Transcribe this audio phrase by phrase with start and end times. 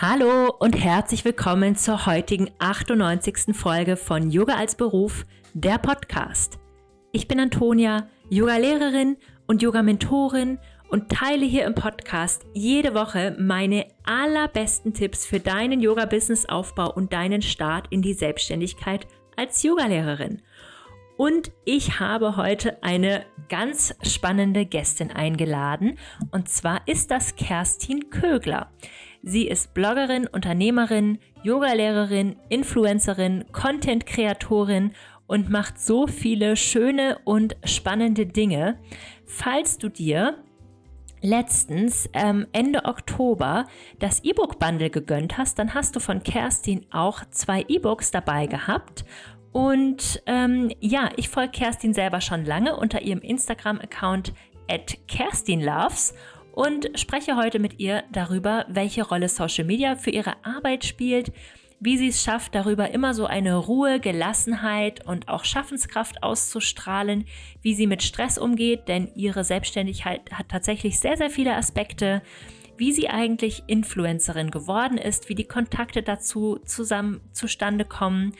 [0.00, 3.52] Hallo und herzlich willkommen zur heutigen 98.
[3.52, 6.60] Folge von Yoga als Beruf, der Podcast.
[7.10, 9.16] Ich bin Antonia, Yoga-Lehrerin
[9.48, 16.92] und Yoga-Mentorin und teile hier im Podcast jede Woche meine allerbesten Tipps für deinen Yoga-Business-Aufbau
[16.92, 20.42] und deinen Start in die Selbstständigkeit als Yogalehrerin.
[21.16, 25.98] Und ich habe heute eine ganz spannende Gästin eingeladen.
[26.30, 28.70] Und zwar ist das Kerstin Kögler.
[29.22, 34.92] Sie ist Bloggerin, Unternehmerin, Yogalehrerin, Influencerin, Content-Kreatorin
[35.26, 38.78] und macht so viele schöne und spannende Dinge.
[39.26, 40.42] Falls du dir
[41.20, 43.66] letztens ähm, Ende Oktober
[43.98, 49.04] das E-Book-Bundle gegönnt hast, dann hast du von Kerstin auch zwei E-Books dabei gehabt.
[49.52, 54.32] Und ähm, ja, ich folge Kerstin selber schon lange unter ihrem Instagram-Account
[54.70, 56.14] at kerstinloves
[56.58, 61.30] und spreche heute mit ihr darüber, welche Rolle Social Media für ihre Arbeit spielt,
[61.78, 67.26] wie sie es schafft, darüber immer so eine Ruhe, Gelassenheit und auch Schaffenskraft auszustrahlen,
[67.62, 72.22] wie sie mit Stress umgeht, denn ihre Selbstständigkeit hat tatsächlich sehr, sehr viele Aspekte,
[72.76, 78.32] wie sie eigentlich Influencerin geworden ist, wie die Kontakte dazu zusammen zustande kommen,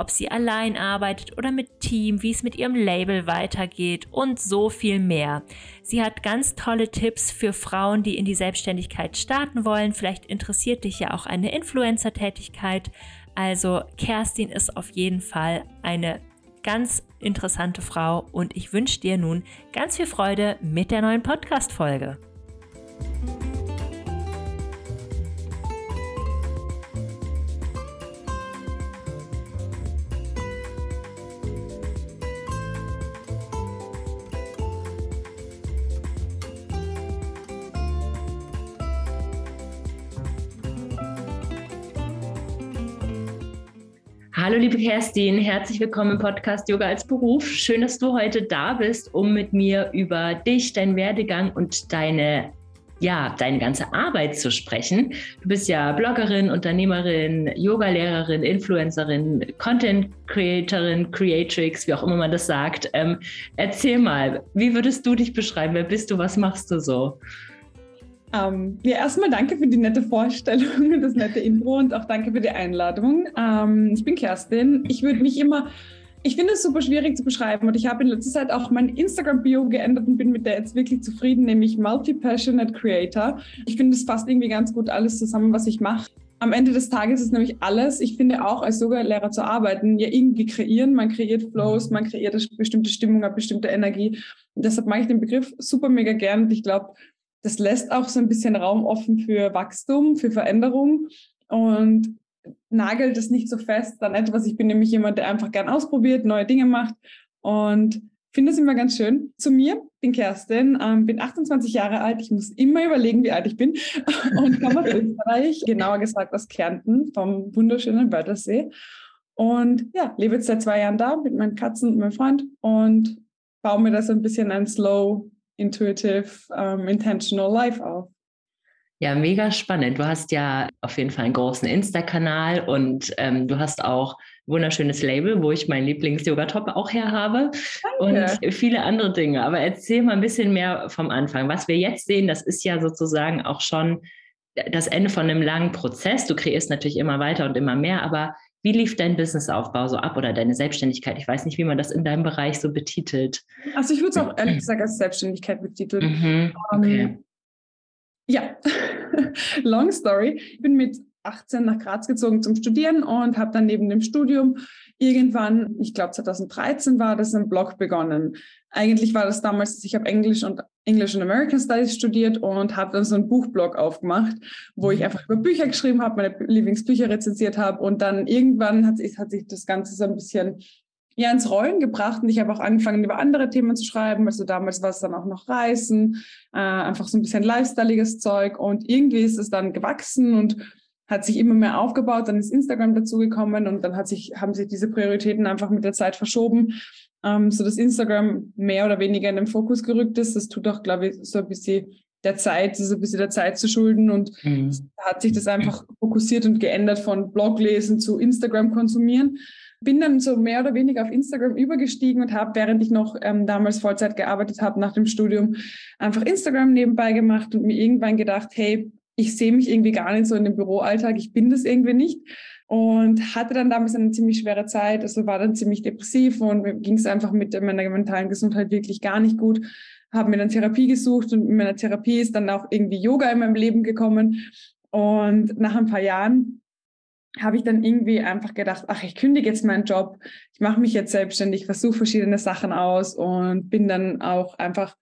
[0.00, 4.70] ob sie allein arbeitet oder mit Team, wie es mit ihrem Label weitergeht und so
[4.70, 5.42] viel mehr.
[5.82, 9.92] Sie hat ganz tolle Tipps für Frauen, die in die Selbstständigkeit starten wollen.
[9.92, 12.90] Vielleicht interessiert dich ja auch eine Influencer-Tätigkeit.
[13.34, 16.20] Also Kerstin ist auf jeden Fall eine
[16.62, 22.18] ganz interessante Frau und ich wünsche dir nun ganz viel Freude mit der neuen Podcast-Folge.
[44.42, 47.46] Hallo liebe Kerstin, herzlich willkommen im Podcast Yoga als Beruf.
[47.46, 52.50] Schön, dass du heute da bist, um mit mir über dich, deinen Werdegang und deine
[53.00, 55.12] ja, deine ganze Arbeit zu sprechen.
[55.42, 62.46] Du bist ja Bloggerin, Unternehmerin, Yogalehrerin, Influencerin, Content Creatorin, Creatrix, wie auch immer man das
[62.46, 62.88] sagt.
[62.94, 63.18] Ähm,
[63.56, 65.74] erzähl mal, wie würdest du dich beschreiben?
[65.74, 66.16] Wer bist du?
[66.16, 67.18] Was machst du so?
[68.32, 72.40] Ähm, ja, erstmal danke für die nette Vorstellung, das nette Intro und auch danke für
[72.40, 73.26] die Einladung.
[73.36, 74.84] Ähm, ich bin Kerstin.
[74.88, 75.66] Ich würde mich immer,
[76.22, 78.90] ich finde es super schwierig zu beschreiben und ich habe in letzter Zeit auch mein
[78.90, 83.40] Instagram-Bio geändert und bin mit der jetzt wirklich zufrieden, nämlich Multi-Passionate Creator.
[83.66, 86.08] Ich finde, es fasst irgendwie ganz gut alles zusammen, was ich mache.
[86.38, 90.08] Am Ende des Tages ist nämlich alles, ich finde auch als Yoga-Lehrer zu arbeiten, ja
[90.08, 90.94] irgendwie kreieren.
[90.94, 94.18] Man kreiert Flows, man kreiert eine bestimmte Stimmung, eine bestimmte Energie.
[94.54, 96.94] Und deshalb mache ich den Begriff super mega gern und ich glaube,
[97.42, 101.08] das lässt auch so ein bisschen Raum offen für Wachstum, für Veränderung
[101.48, 102.18] und
[102.68, 104.46] nagelt es nicht so fest an etwas.
[104.46, 106.94] Ich bin nämlich jemand, der einfach gern ausprobiert, neue Dinge macht
[107.40, 108.02] und
[108.32, 109.32] finde es immer ganz schön.
[109.36, 112.20] Zu mir, bin Kerstin, ähm, bin 28 Jahre alt.
[112.20, 113.74] Ich muss immer überlegen, wie alt ich bin
[114.38, 118.70] und komme aus Österreich, genauer gesagt aus Kärnten vom wunderschönen Wörthersee.
[119.34, 123.16] Und ja, lebe jetzt seit zwei Jahren da mit meinen Katzen und meinem Freund und
[123.62, 125.30] baue mir da so ein bisschen ein Slow
[125.60, 128.08] intuitive, um, intentional life auf.
[129.02, 129.98] Ja, mega spannend.
[129.98, 134.52] Du hast ja auf jeden Fall einen großen Insta-Kanal und ähm, du hast auch ein
[134.52, 137.50] wunderschönes Label, wo ich meinen Lieblings-Yoga-Top auch her habe
[138.00, 138.38] Danke.
[138.44, 139.42] und viele andere Dinge.
[139.42, 141.48] Aber erzähl mal ein bisschen mehr vom Anfang.
[141.48, 144.02] Was wir jetzt sehen, das ist ja sozusagen auch schon
[144.70, 146.26] das Ende von einem langen Prozess.
[146.26, 150.16] Du kreierst natürlich immer weiter und immer mehr, aber wie lief dein Businessaufbau so ab
[150.16, 151.18] oder deine Selbstständigkeit?
[151.18, 153.42] Ich weiß nicht, wie man das in deinem Bereich so betitelt.
[153.74, 156.04] Also ich würde es auch ehrlich gesagt als Selbstständigkeit betiteln.
[156.04, 157.04] Mhm, ähm, okay.
[157.04, 157.24] Um,
[158.28, 158.56] ja,
[159.62, 160.40] long story.
[160.52, 164.56] Ich bin mit 18 nach Graz gezogen zum Studieren und habe dann neben dem Studium
[165.00, 168.36] irgendwann, ich glaube 2013 war das, einen Blog begonnen.
[168.70, 172.92] Eigentlich war das damals, ich habe Englisch und English and American Studies studiert und habe
[172.92, 174.36] dann so einen Buchblog aufgemacht,
[174.76, 175.06] wo ich mhm.
[175.06, 179.30] einfach über Bücher geschrieben habe, meine Lieblingsbücher rezensiert habe und dann irgendwann hat sich, hat
[179.30, 180.62] sich das Ganze so ein bisschen
[181.16, 184.26] ja, ins Rollen gebracht und ich habe auch angefangen, über andere Themen zu schreiben.
[184.26, 186.22] Also damals war es dann auch noch Reisen,
[186.52, 190.56] äh, einfach so ein bisschen lifestyleiges Zeug und irgendwie ist es dann gewachsen und
[191.10, 194.68] hat sich immer mehr aufgebaut, dann ist Instagram dazugekommen und dann hat sich, haben sich
[194.68, 196.80] diese Prioritäten einfach mit der Zeit verschoben,
[197.24, 200.36] ähm, so dass Instagram mehr oder weniger in den Fokus gerückt ist.
[200.36, 201.92] Das tut auch, glaube ich, so ein bisschen
[202.22, 204.70] der Zeit, so ein bisschen der Zeit zu schulden und mhm.
[204.98, 209.38] hat sich das einfach fokussiert und geändert von Bloglesen zu Instagram konsumieren.
[209.82, 213.46] Bin dann so mehr oder weniger auf Instagram übergestiegen und habe, während ich noch ähm,
[213.46, 215.56] damals Vollzeit gearbeitet habe nach dem Studium,
[215.98, 220.26] einfach Instagram nebenbei gemacht und mir irgendwann gedacht, hey, ich sehe mich irgendwie gar nicht
[220.26, 222.20] so in dem Büroalltag, ich bin das irgendwie nicht.
[222.66, 226.74] Und hatte dann damals eine ziemlich schwere Zeit, also war dann ziemlich depressiv und mir
[226.74, 229.60] ging es einfach mit meiner mentalen Gesundheit wirklich gar nicht gut.
[230.12, 233.40] Habe mir dann Therapie gesucht und in meiner Therapie ist dann auch irgendwie Yoga in
[233.40, 234.50] meinem Leben gekommen.
[234.90, 236.60] Und nach ein paar Jahren
[237.38, 240.18] habe ich dann irgendwie einfach gedacht, ach, ich kündige jetzt meinen Job,
[240.52, 244.96] ich mache mich jetzt selbstständig, versuche verschiedene Sachen aus und bin dann auch einfach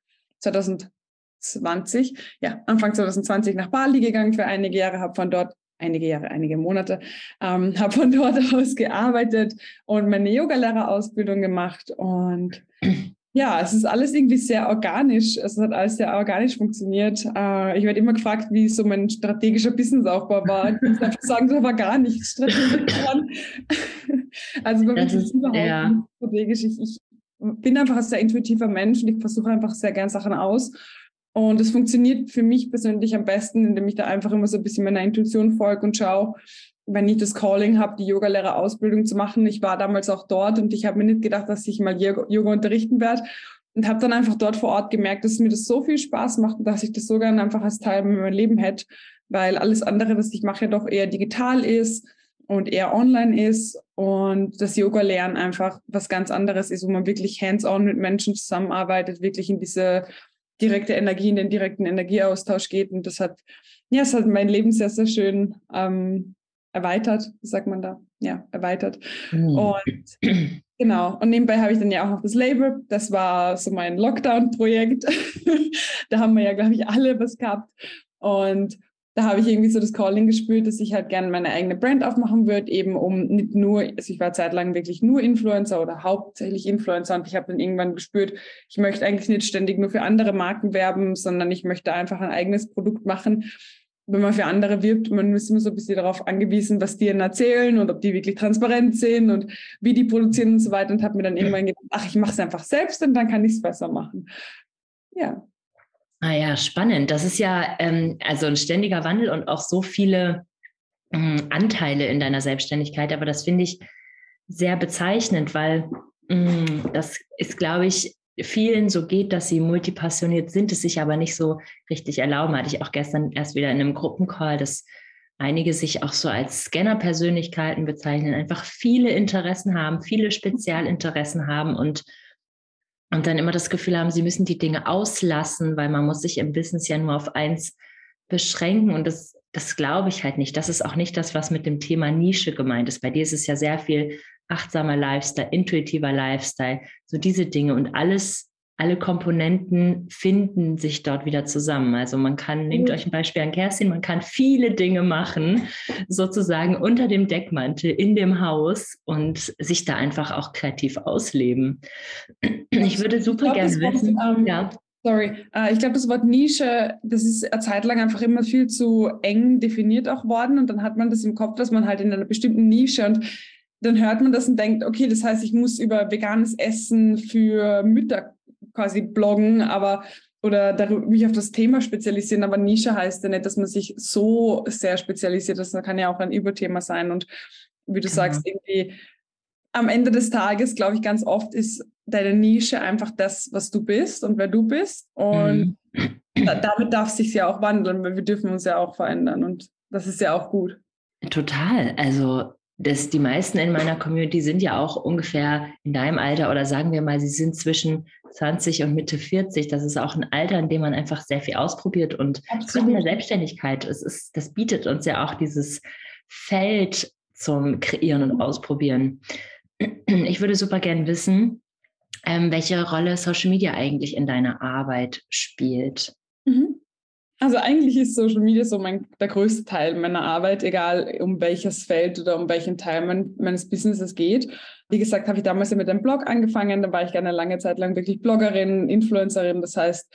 [1.40, 6.30] 2020, ja, Anfang 2020 nach Bali gegangen für einige Jahre, habe von dort einige Jahre,
[6.30, 7.00] einige Monate,
[7.40, 9.54] ähm, habe von dort aus gearbeitet
[9.86, 12.62] und meine Yogalehrerausbildung gemacht und
[13.38, 15.36] ja, es ist alles irgendwie sehr organisch.
[15.36, 17.24] Es hat alles sehr organisch funktioniert.
[17.36, 20.74] Äh, ich werde immer gefragt, wie so mein strategischer Businessaufbau war.
[20.74, 22.94] Ich muss einfach sagen, da war gar nichts strategisch
[24.64, 25.88] also bei mir ist es überhaupt ja.
[25.88, 26.64] nicht strategisch.
[26.64, 26.98] Ich, ich
[27.38, 30.72] bin einfach ein sehr intuitiver Mensch und ich versuche einfach sehr gern Sachen aus.
[31.32, 34.62] Und es funktioniert für mich persönlich am besten, indem ich da einfach immer so ein
[34.62, 36.34] bisschen meiner Intuition folge und schaue,
[36.86, 39.46] wenn ich das Calling habe, die Yogalehrerausbildung zu machen.
[39.46, 42.50] Ich war damals auch dort und ich habe mir nicht gedacht, dass ich mal Yoga
[42.50, 43.22] unterrichten werde
[43.74, 46.58] und habe dann einfach dort vor Ort gemerkt, dass mir das so viel Spaß macht
[46.58, 48.86] und dass ich das so gerne einfach als Teil meinem Leben hätte,
[49.28, 52.08] weil alles andere, was ich mache, doch eher digital ist
[52.46, 57.42] und eher online ist und das Yoga-Lernen einfach was ganz anderes ist, wo man wirklich
[57.42, 60.06] hands-on mit Menschen zusammenarbeitet, wirklich in diese
[60.60, 63.40] direkte Energie, in den direkten Energieaustausch geht und das hat,
[63.90, 66.34] ja, es hat mein Leben sehr, sehr schön ähm,
[66.72, 68.00] erweitert, sagt man da?
[68.20, 68.98] Ja, erweitert.
[69.30, 69.58] Mhm.
[69.58, 70.18] Und
[70.78, 72.84] genau, und nebenbei habe ich dann ja auch noch das Label.
[72.88, 75.04] Das war so mein Lockdown-Projekt.
[76.10, 77.68] da haben wir ja, glaube ich, alle was gehabt.
[78.18, 78.78] Und
[79.18, 82.04] da habe ich irgendwie so das Calling gespürt, dass ich halt gerne meine eigene Brand
[82.04, 86.68] aufmachen würde, eben um nicht nur, also ich war zeitlang wirklich nur Influencer oder hauptsächlich
[86.68, 88.34] Influencer und ich habe dann irgendwann gespürt,
[88.68, 92.30] ich möchte eigentlich nicht ständig nur für andere Marken werben, sondern ich möchte einfach ein
[92.30, 93.50] eigenes Produkt machen
[94.10, 97.08] wenn man für andere wirbt, man ist immer so ein bisschen darauf angewiesen, was die
[97.08, 100.92] ihnen erzählen und ob die wirklich transparent sind und wie die produzieren und so weiter.
[100.92, 103.44] Und habe mir dann irgendwann gedacht, ach, ich mache es einfach selbst und dann kann
[103.44, 104.30] ich es besser machen.
[105.14, 105.46] Ja.
[106.20, 107.10] Ah ja, spannend.
[107.10, 110.46] Das ist ja ähm, also ein ständiger Wandel und auch so viele
[111.12, 113.12] ähm, Anteile in deiner Selbstständigkeit.
[113.12, 113.78] Aber das finde ich
[114.48, 115.88] sehr bezeichnend, weil
[116.28, 121.16] ähm, das ist, glaube ich, vielen so geht, dass sie multipassioniert sind, es sich aber
[121.16, 121.60] nicht so
[121.90, 122.56] richtig erlauben.
[122.56, 124.84] Hatte ich auch gestern erst wieder in einem Gruppencall, dass
[125.38, 132.04] einige sich auch so als Scanner-Persönlichkeiten bezeichnen, einfach viele Interessen haben, viele Spezialinteressen haben und,
[133.10, 136.38] und dann immer das Gefühl haben, sie müssen die Dinge auslassen, weil man muss sich
[136.38, 137.76] im Business ja nur auf eins
[138.28, 140.56] beschränken und das, das glaube ich halt nicht.
[140.56, 143.00] Das ist auch nicht das, was mit dem Thema Nische gemeint ist.
[143.00, 147.94] Bei dir ist es ja sehr viel achtsamer Lifestyle, intuitiver Lifestyle, so diese Dinge und
[147.94, 148.47] alles,
[148.78, 151.96] alle Komponenten finden sich dort wieder zusammen.
[151.96, 152.94] Also man kann, nehmt mhm.
[152.94, 155.62] euch ein Beispiel an Kerstin, man kann viele Dinge machen,
[156.08, 161.80] sozusagen unter dem Deckmantel in dem Haus und sich da einfach auch kreativ ausleben.
[162.70, 164.70] Ich würde super gerne wissen, ähm, ja.
[165.02, 168.68] Sorry, uh, ich glaube, das Wort Nische, das ist eine Zeit lang einfach immer viel
[168.68, 172.00] zu eng definiert auch worden und dann hat man das im Kopf, dass man halt
[172.00, 173.24] in einer bestimmten Nische und
[173.80, 177.82] dann hört man das und denkt, okay, das heißt, ich muss über veganes Essen für
[177.84, 178.34] Mütter
[178.78, 180.04] quasi bloggen, aber
[180.40, 184.64] oder mich auf das Thema spezialisieren, aber Nische heißt ja nicht, dass man sich so
[184.68, 185.58] sehr spezialisiert.
[185.58, 187.10] Das kann ja auch ein Überthema sein.
[187.10, 187.26] Und
[187.86, 188.14] wie du genau.
[188.14, 188.94] sagst, irgendwie
[189.72, 193.84] am Ende des Tages, glaube ich, ganz oft ist deine Nische einfach das, was du
[193.84, 195.08] bist und wer du bist.
[195.14, 196.20] Und mhm.
[196.46, 199.42] da, damit darf sich ja auch wandeln, weil wir dürfen uns ja auch verändern.
[199.42, 200.78] Und das ist ja auch gut.
[201.30, 201.94] Total.
[201.96, 206.64] Also das, die meisten in meiner Community sind ja auch ungefähr in deinem Alter oder
[206.64, 209.66] sagen wir mal, sie sind zwischen 20 und Mitte 40.
[209.66, 212.40] Das ist auch ein Alter, in dem man einfach sehr viel ausprobiert und
[212.74, 213.84] in der Selbstständigkeit.
[213.84, 215.82] Es ist, das bietet uns ja auch dieses
[216.28, 219.22] Feld zum Kreieren und Ausprobieren.
[220.06, 221.62] Ich würde super gern wissen,
[222.24, 226.14] ähm, welche Rolle Social Media eigentlich in deiner Arbeit spielt.
[227.40, 231.84] Also eigentlich ist Social Media so mein, der größte Teil meiner Arbeit, egal um welches
[231.84, 234.50] Feld oder um welchen Teil mein, meines Businesses geht.
[234.88, 237.58] Wie gesagt, habe ich damals ja mit einem Blog angefangen, da war ich eine lange
[237.58, 239.60] Zeit lang wirklich Bloggerin, Influencerin.
[239.60, 240.12] Das heißt,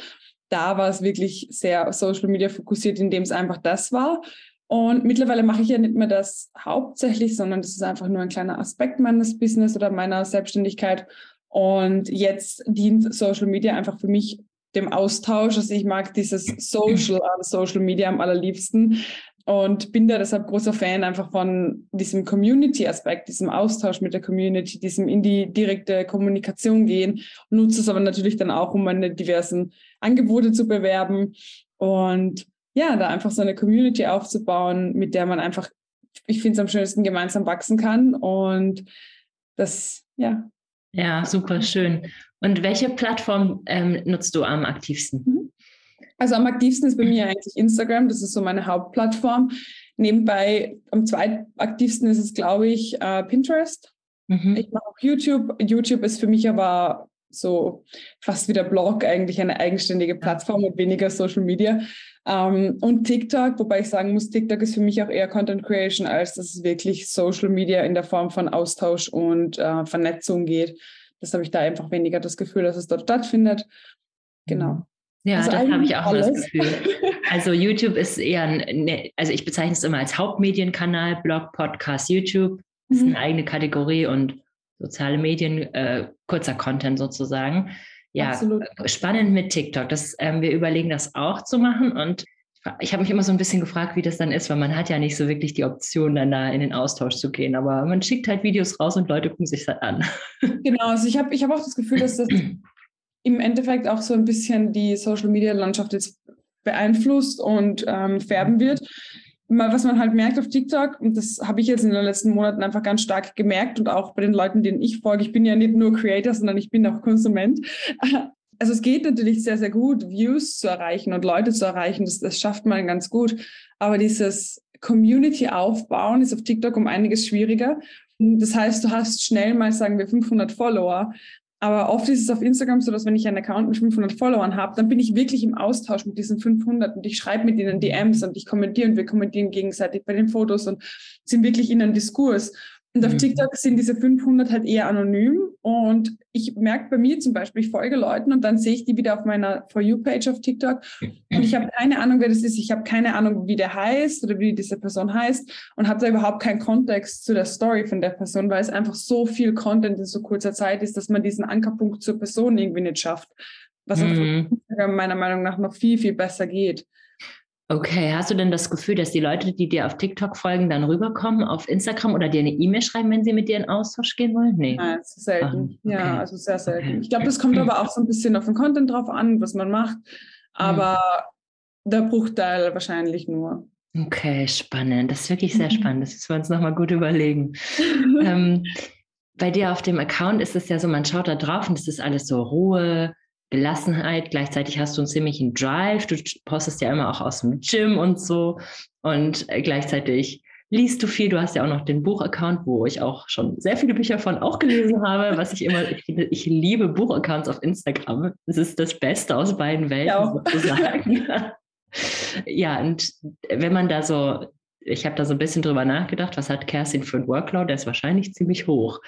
[0.50, 4.22] da war es wirklich sehr Social Media fokussiert, indem es einfach das war.
[4.68, 8.30] Und mittlerweile mache ich ja nicht mehr das hauptsächlich, sondern das ist einfach nur ein
[8.30, 11.08] kleiner Aspekt meines Business oder meiner Selbstständigkeit.
[11.48, 14.40] Und jetzt dient Social Media einfach für mich
[14.76, 15.58] dem Austausch.
[15.58, 19.04] Also ich mag dieses Social an Social Media am allerliebsten
[19.46, 24.80] und bin da deshalb großer Fan einfach von diesem Community-Aspekt, diesem Austausch mit der Community,
[24.80, 27.22] diesem in die direkte Kommunikation gehen.
[27.50, 31.36] Nutze es aber natürlich dann auch, um meine diversen Angebote zu bewerben.
[31.78, 35.70] Und ja, da einfach so eine Community aufzubauen, mit der man einfach,
[36.26, 38.16] ich finde es am schönsten, gemeinsam wachsen kann.
[38.16, 38.86] Und
[39.58, 40.50] das, ja.
[40.94, 42.08] Ja, super schön.
[42.44, 45.24] Und welche Plattform ähm, nutzt du am aktivsten?
[45.26, 45.52] Mhm.
[46.18, 49.52] Also am aktivsten ist bei mir eigentlich Instagram, das ist so meine Hauptplattform.
[49.96, 53.94] Nebenbei am zweitaktivsten ist es, glaube ich, äh, Pinterest.
[54.28, 54.58] Mhm.
[54.58, 55.56] Ich mache auch YouTube.
[55.62, 57.84] YouTube ist für mich aber so
[58.22, 61.82] fast wie der Blog eigentlich eine eigenständige Plattform und weniger Social Media.
[62.28, 66.08] Ähm, und TikTok, wobei ich sagen muss, TikTok ist für mich auch eher Content Creation,
[66.08, 70.80] als dass es wirklich Social Media in der Form von Austausch und äh, Vernetzung geht.
[71.24, 73.66] Das habe ich da einfach weniger das Gefühl, dass es dort stattfindet.
[74.46, 74.74] Genau.
[74.74, 74.86] Mhm.
[75.24, 76.28] Ja, also das habe ich auch alles.
[76.28, 76.68] das Gefühl.
[77.30, 82.62] Also YouTube ist eher, ne, also ich bezeichne es immer als Hauptmedienkanal, Blog, Podcast, YouTube
[82.90, 83.08] ist mhm.
[83.08, 84.40] eine eigene Kategorie und
[84.78, 87.72] soziale Medien, äh, kurzer Content sozusagen.
[88.12, 88.66] Ja, Absolut.
[88.86, 89.90] spannend mit TikTok.
[89.90, 92.26] Das, ähm, wir überlegen das auch zu machen und
[92.80, 94.90] ich habe mich immer so ein bisschen gefragt, wie das dann ist, weil man hat
[94.90, 97.56] ja nicht so wirklich die Option, dann da in den Austausch zu gehen.
[97.56, 100.04] Aber man schickt halt Videos raus und Leute gucken sich das an.
[100.64, 102.28] Genau, also ich habe ich hab auch das Gefühl, dass das
[103.24, 106.22] im Endeffekt auch so ein bisschen die Social-Media-Landschaft jetzt
[106.64, 108.82] beeinflusst und ähm, färben wird
[109.50, 112.64] was man halt merkt auf TikTok, und das habe ich jetzt in den letzten Monaten
[112.64, 115.56] einfach ganz stark gemerkt und auch bei den Leuten, denen ich folge, ich bin ja
[115.56, 117.60] nicht nur Creator, sondern ich bin auch Konsument.
[118.64, 122.20] Also es geht natürlich sehr, sehr gut, Views zu erreichen und Leute zu erreichen, das,
[122.20, 123.36] das schafft man ganz gut.
[123.78, 127.82] Aber dieses Community aufbauen ist auf TikTok um einiges schwieriger.
[128.20, 131.12] Das heißt, du hast schnell mal, sagen wir, 500 Follower,
[131.60, 134.56] aber oft ist es auf Instagram so, dass wenn ich einen Account mit 500 Followern
[134.56, 137.82] habe, dann bin ich wirklich im Austausch mit diesen 500 und ich schreibe mit ihnen
[137.82, 140.82] DMs und ich kommentiere und wir kommentieren gegenseitig bei den Fotos und
[141.26, 142.54] sind wirklich in einem Diskurs.
[142.96, 143.18] Und auf mhm.
[143.18, 145.40] TikTok sind diese 500 halt eher anonym.
[145.62, 148.96] Und ich merke bei mir zum Beispiel, ich folge Leuten und dann sehe ich die
[148.96, 150.82] wieder auf meiner For You-Page auf TikTok.
[151.02, 152.58] Und ich habe keine Ahnung, wer das ist.
[152.60, 156.08] Ich habe keine Ahnung, wie der heißt oder wie diese Person heißt und habe da
[156.08, 159.98] überhaupt keinen Kontext zu der Story von der Person, weil es einfach so viel Content
[159.98, 163.30] in so kurzer Zeit ist, dass man diesen Ankerpunkt zur Person irgendwie nicht schafft.
[163.86, 164.12] Was mhm.
[164.12, 164.18] auf
[164.52, 166.86] Instagram meiner Meinung nach noch viel, viel besser geht.
[167.74, 170.84] Okay, hast du denn das Gefühl, dass die Leute, die dir auf TikTok folgen, dann
[170.84, 174.36] rüberkommen auf Instagram oder dir eine E-Mail schreiben, wenn sie mit dir in Austausch gehen
[174.36, 174.56] wollen?
[174.58, 174.76] Nee.
[174.76, 175.80] Nein, ist selten.
[175.84, 175.94] okay.
[175.94, 176.88] Ja, also sehr selten.
[176.88, 177.00] Okay.
[177.02, 179.56] Ich glaube, das kommt aber auch so ein bisschen auf den Content drauf an, was
[179.56, 179.98] man macht.
[180.54, 181.00] Aber
[181.86, 181.90] mhm.
[181.90, 183.68] der Bruchteil wahrscheinlich nur.
[183.98, 185.10] Okay, spannend.
[185.10, 186.04] Das ist wirklich sehr spannend.
[186.04, 187.54] Das müssen wir uns nochmal gut überlegen.
[188.22, 188.66] ähm,
[189.38, 191.88] bei dir auf dem Account ist es ja so, man schaut da drauf und es
[191.88, 193.16] ist alles so Ruhe,
[193.54, 194.32] Gelassenheit.
[194.32, 196.08] Gleichzeitig hast du einen ziemlichen Drive.
[196.08, 198.60] Du postest ja immer auch aus dem Gym und so.
[199.04, 201.30] Und äh, gleichzeitig liest du viel.
[201.30, 204.40] Du hast ja auch noch den Buchaccount, wo ich auch schon sehr viele Bücher von
[204.40, 205.38] auch gelesen habe.
[205.38, 208.34] Was ich immer, ich, ich liebe Buchaccounts auf Instagram.
[208.48, 210.34] Es ist das Beste aus beiden Welten ja.
[210.34, 211.28] sozusagen.
[212.48, 213.08] ja, und
[213.50, 214.48] wenn man da so,
[214.80, 217.68] ich habe da so ein bisschen drüber nachgedacht, was hat Kerstin für ein Workload?
[217.68, 219.00] Der ist wahrscheinlich ziemlich hoch.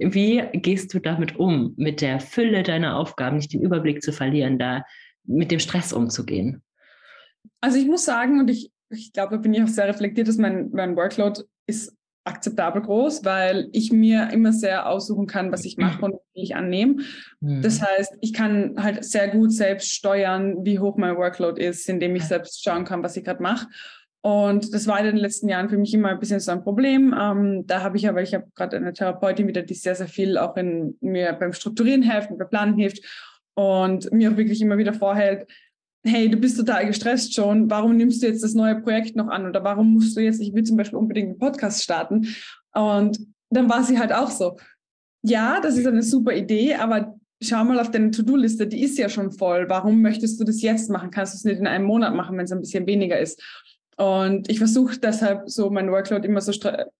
[0.00, 4.58] Wie gehst du damit um, mit der Fülle deiner Aufgaben, nicht den Überblick zu verlieren,
[4.58, 4.84] da
[5.24, 6.62] mit dem Stress umzugehen?
[7.60, 10.38] Also ich muss sagen, und ich, ich glaube, da bin ich auch sehr reflektiert, dass
[10.38, 15.78] mein, mein Workload ist akzeptabel groß, weil ich mir immer sehr aussuchen kann, was ich
[15.78, 17.02] mache und wie ich annehme.
[17.40, 17.62] Mhm.
[17.62, 22.16] Das heißt, ich kann halt sehr gut selbst steuern, wie hoch mein Workload ist, indem
[22.16, 23.68] ich selbst schauen kann, was ich gerade mache.
[24.22, 27.14] Und das war in den letzten Jahren für mich immer ein bisschen so ein Problem.
[27.18, 30.36] Ähm, da habe ich aber, ich habe gerade eine Therapeutin wieder, die sehr, sehr viel
[30.36, 33.02] auch in mir beim Strukturieren hilft und beim Planen hilft
[33.54, 35.46] und mir auch wirklich immer wieder vorhält,
[36.04, 39.46] hey, du bist total gestresst schon, warum nimmst du jetzt das neue Projekt noch an
[39.46, 42.28] oder warum musst du jetzt, ich will zum Beispiel unbedingt einen Podcast starten.
[42.72, 43.18] Und
[43.50, 44.56] dann war sie halt auch so,
[45.22, 49.08] ja, das ist eine super Idee, aber schau mal auf deine To-Do-Liste, die ist ja
[49.08, 49.68] schon voll.
[49.68, 51.10] Warum möchtest du das jetzt machen?
[51.10, 53.42] Kannst du es nicht in einem Monat machen, wenn es ein bisschen weniger ist?
[54.00, 56.52] Und ich versuche deshalb so mein Workload immer so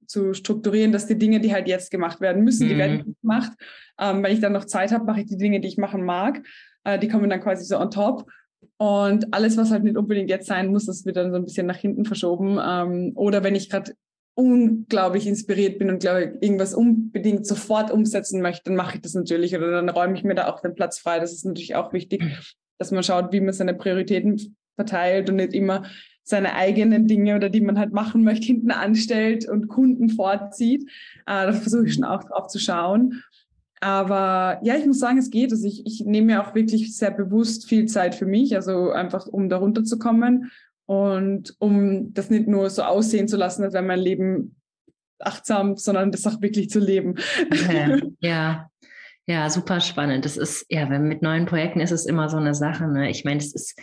[0.07, 2.69] zu strukturieren, dass die Dinge, die halt jetzt gemacht werden müssen, mhm.
[2.69, 3.53] die werden gemacht.
[3.99, 6.43] Ähm, wenn ich dann noch Zeit habe, mache ich die Dinge, die ich machen mag.
[6.85, 8.31] Äh, die kommen dann quasi so on top.
[8.77, 11.67] Und alles, was halt nicht unbedingt jetzt sein muss, das wird dann so ein bisschen
[11.67, 12.59] nach hinten verschoben.
[12.63, 13.95] Ähm, oder wenn ich gerade
[14.35, 19.57] unglaublich inspiriert bin und glaube irgendwas unbedingt sofort umsetzen möchte, dann mache ich das natürlich
[19.57, 21.19] oder dann räume ich mir da auch den Platz frei.
[21.19, 22.33] Das ist natürlich auch wichtig, mhm.
[22.79, 25.85] dass man schaut, wie man seine Prioritäten verteilt und nicht immer
[26.31, 30.85] seine eigenen Dinge oder die man halt machen möchte, hinten anstellt und Kunden vorzieht.
[31.27, 33.23] Äh, da versuche ich schon auch drauf zu schauen.
[33.81, 35.53] Aber ja, ich muss sagen, es geht.
[35.53, 39.27] Also ich, ich nehme mir auch wirklich sehr bewusst viel Zeit für mich, also einfach
[39.27, 40.51] um da runterzukommen
[40.87, 44.57] und um das nicht nur so aussehen zu lassen, als wäre mein Leben
[45.19, 47.17] achtsam, sondern das auch wirklich zu leben.
[47.53, 48.03] Okay.
[48.21, 48.71] Ja,
[49.27, 50.25] ja, super spannend.
[50.25, 52.87] Das ist, ja, wenn mit neuen Projekten ist es immer so eine Sache.
[52.89, 53.11] Ne?
[53.11, 53.81] Ich meine, es ist